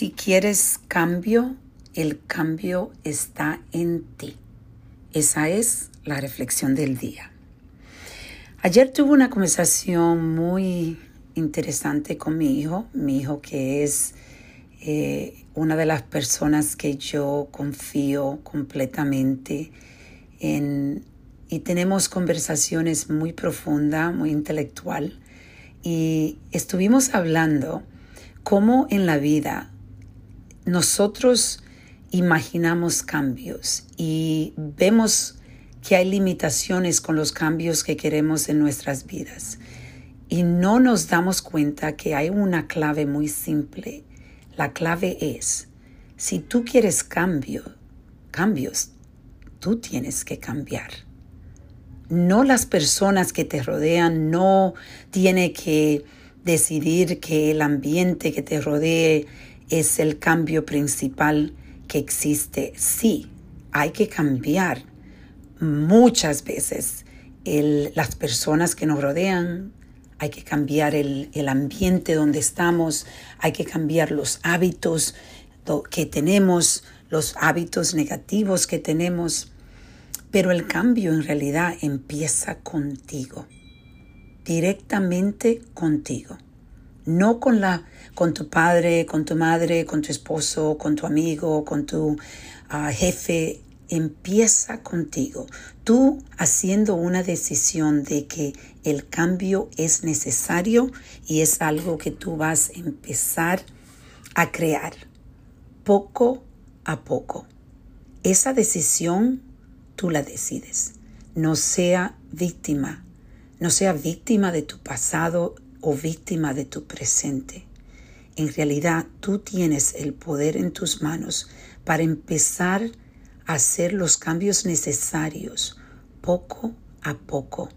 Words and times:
Si 0.00 0.12
quieres 0.12 0.80
cambio, 0.88 1.56
el 1.92 2.24
cambio 2.26 2.90
está 3.04 3.60
en 3.70 4.02
ti. 4.16 4.34
Esa 5.12 5.50
es 5.50 5.90
la 6.06 6.18
reflexión 6.18 6.74
del 6.74 6.96
día. 6.96 7.30
Ayer 8.62 8.90
tuve 8.90 9.10
una 9.10 9.28
conversación 9.28 10.34
muy 10.34 10.98
interesante 11.34 12.16
con 12.16 12.38
mi 12.38 12.58
hijo, 12.58 12.86
mi 12.94 13.18
hijo 13.18 13.42
que 13.42 13.84
es 13.84 14.14
eh, 14.80 15.44
una 15.52 15.76
de 15.76 15.84
las 15.84 16.00
personas 16.00 16.76
que 16.76 16.96
yo 16.96 17.48
confío 17.50 18.40
completamente 18.42 19.70
en 20.38 21.04
y 21.50 21.58
tenemos 21.58 22.08
conversaciones 22.08 23.10
muy 23.10 23.34
profundas, 23.34 24.14
muy 24.14 24.30
intelectual 24.30 25.20
y 25.82 26.38
estuvimos 26.52 27.14
hablando 27.14 27.82
cómo 28.42 28.86
en 28.88 29.04
la 29.04 29.18
vida 29.18 29.70
nosotros 30.70 31.64
imaginamos 32.12 33.02
cambios 33.02 33.86
y 33.96 34.54
vemos 34.56 35.36
que 35.82 35.96
hay 35.96 36.08
limitaciones 36.08 37.00
con 37.00 37.16
los 37.16 37.32
cambios 37.32 37.82
que 37.82 37.96
queremos 37.96 38.48
en 38.48 38.60
nuestras 38.60 39.04
vidas. 39.06 39.58
Y 40.28 40.44
no 40.44 40.78
nos 40.78 41.08
damos 41.08 41.42
cuenta 41.42 41.96
que 41.96 42.14
hay 42.14 42.30
una 42.30 42.68
clave 42.68 43.04
muy 43.04 43.26
simple. 43.26 44.04
La 44.56 44.72
clave 44.72 45.18
es, 45.20 45.66
si 46.16 46.38
tú 46.38 46.64
quieres 46.64 47.02
cambio, 47.02 47.64
cambios, 48.30 48.90
tú 49.58 49.76
tienes 49.80 50.24
que 50.24 50.38
cambiar. 50.38 50.90
No 52.08 52.44
las 52.44 52.66
personas 52.66 53.32
que 53.32 53.44
te 53.44 53.60
rodean, 53.62 54.30
no 54.30 54.74
tiene 55.10 55.52
que 55.52 56.04
decidir 56.44 57.18
que 57.18 57.50
el 57.50 57.60
ambiente 57.60 58.32
que 58.32 58.42
te 58.42 58.60
rodee 58.60 59.26
es 59.70 59.98
el 59.98 60.18
cambio 60.18 60.66
principal 60.66 61.54
que 61.88 61.98
existe. 61.98 62.72
Sí, 62.76 63.30
hay 63.72 63.90
que 63.90 64.08
cambiar 64.08 64.82
muchas 65.60 66.44
veces 66.44 67.04
las 67.44 68.14
personas 68.14 68.74
que 68.74 68.86
nos 68.86 69.00
rodean, 69.00 69.72
hay 70.18 70.30
que 70.30 70.44
cambiar 70.44 70.94
el, 70.94 71.30
el, 71.32 71.48
ambiente 71.48 72.14
donde 72.14 72.38
estamos, 72.38 73.06
hay 73.38 73.52
que 73.52 73.64
cambiar 73.64 74.10
los 74.10 74.38
hábitos 74.42 75.14
que 75.90 76.04
tenemos, 76.04 76.84
los 77.08 77.34
hábitos 77.40 77.94
negativos 77.94 78.66
que 78.66 78.78
tenemos, 78.78 79.52
pero 80.30 80.50
el 80.50 80.66
cambio 80.66 81.12
en 81.12 81.24
realidad 81.24 81.74
empieza 81.80 82.58
contigo 82.58 83.46
directamente 84.44 85.62
contigo, 85.74 86.36
no 87.16 87.40
con 87.40 87.60
la 87.60 87.84
con 88.14 88.34
tu 88.34 88.48
padre, 88.48 89.06
con 89.06 89.24
tu 89.24 89.36
madre, 89.36 89.84
con 89.84 90.02
tu 90.02 90.10
esposo, 90.10 90.76
con 90.78 90.96
tu 90.96 91.06
amigo, 91.06 91.64
con 91.64 91.86
tu 91.86 92.16
ah, 92.68 92.90
jefe, 92.92 93.60
empieza 93.88 94.82
contigo. 94.82 95.46
Tú 95.84 96.22
haciendo 96.36 96.94
una 96.94 97.22
decisión 97.22 98.04
de 98.04 98.26
que 98.26 98.52
el 98.84 99.08
cambio 99.08 99.70
es 99.76 100.04
necesario 100.04 100.90
y 101.26 101.40
es 101.40 101.60
algo 101.62 101.98
que 101.98 102.10
tú 102.10 102.36
vas 102.36 102.70
a 102.70 102.78
empezar 102.78 103.62
a 104.34 104.50
crear 104.52 104.92
poco 105.84 106.42
a 106.84 107.00
poco. 107.04 107.46
Esa 108.22 108.52
decisión 108.52 109.40
tú 109.96 110.10
la 110.10 110.22
decides. 110.22 110.92
No 111.34 111.56
sea 111.56 112.16
víctima 112.32 113.04
no 113.60 113.68
sea 113.68 113.92
víctima 113.92 114.50
de 114.52 114.62
tu 114.62 114.78
pasado 114.78 115.54
o 115.80 115.94
víctima 115.94 116.54
de 116.54 116.64
tu 116.64 116.84
presente. 116.84 117.66
En 118.36 118.52
realidad 118.52 119.06
tú 119.20 119.38
tienes 119.38 119.94
el 119.94 120.14
poder 120.14 120.56
en 120.56 120.72
tus 120.72 121.02
manos 121.02 121.48
para 121.84 122.02
empezar 122.02 122.90
a 123.46 123.54
hacer 123.54 123.92
los 123.92 124.16
cambios 124.16 124.64
necesarios 124.64 125.78
poco 126.20 126.74
a 127.02 127.14
poco. 127.14 127.70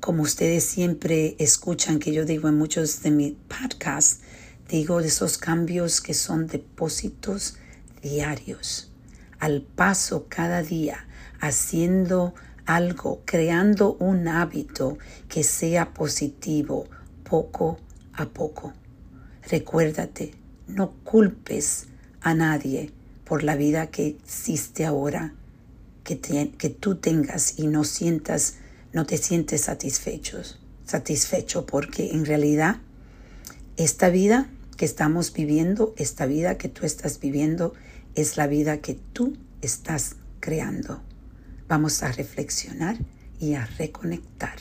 Como 0.00 0.22
ustedes 0.22 0.64
siempre 0.64 1.34
escuchan 1.38 1.98
que 1.98 2.12
yo 2.12 2.24
digo 2.24 2.48
en 2.48 2.56
muchos 2.56 3.02
de 3.02 3.10
mis 3.10 3.32
podcasts, 3.48 4.20
digo 4.68 5.00
de 5.00 5.08
esos 5.08 5.38
cambios 5.38 6.00
que 6.00 6.14
son 6.14 6.46
depósitos 6.46 7.56
diarios, 8.02 8.92
al 9.38 9.62
paso 9.62 10.26
cada 10.28 10.62
día, 10.62 11.06
haciendo 11.40 12.34
algo, 12.66 13.22
creando 13.24 13.94
un 13.94 14.28
hábito 14.28 14.98
que 15.28 15.42
sea 15.42 15.94
positivo 15.94 16.86
poco 17.28 17.78
a 18.12 18.26
poco. 18.26 18.72
Recuérdate, 19.48 20.34
no 20.66 20.92
culpes 21.04 21.86
a 22.20 22.34
nadie 22.34 22.92
por 23.24 23.42
la 23.42 23.56
vida 23.56 23.88
que 23.88 24.06
existe 24.06 24.84
ahora, 24.84 25.34
que, 26.04 26.18
que 26.18 26.70
tú 26.70 26.96
tengas 26.96 27.58
y 27.58 27.66
no 27.66 27.84
sientas, 27.84 28.56
no 28.92 29.06
te 29.06 29.18
sientes 29.18 29.62
satisfechos, 29.62 30.58
satisfecho, 30.84 31.66
porque 31.66 32.12
en 32.12 32.24
realidad 32.24 32.78
esta 33.76 34.08
vida 34.08 34.48
que 34.76 34.84
estamos 34.84 35.32
viviendo, 35.32 35.94
esta 35.96 36.26
vida 36.26 36.56
que 36.56 36.68
tú 36.68 36.86
estás 36.86 37.20
viviendo, 37.20 37.74
es 38.14 38.36
la 38.36 38.46
vida 38.46 38.78
que 38.78 38.94
tú 39.12 39.36
estás 39.60 40.16
creando. 40.40 41.02
Vamos 41.68 42.02
a 42.02 42.12
reflexionar 42.12 42.96
y 43.38 43.54
a 43.54 43.66
reconectar. 43.66 44.56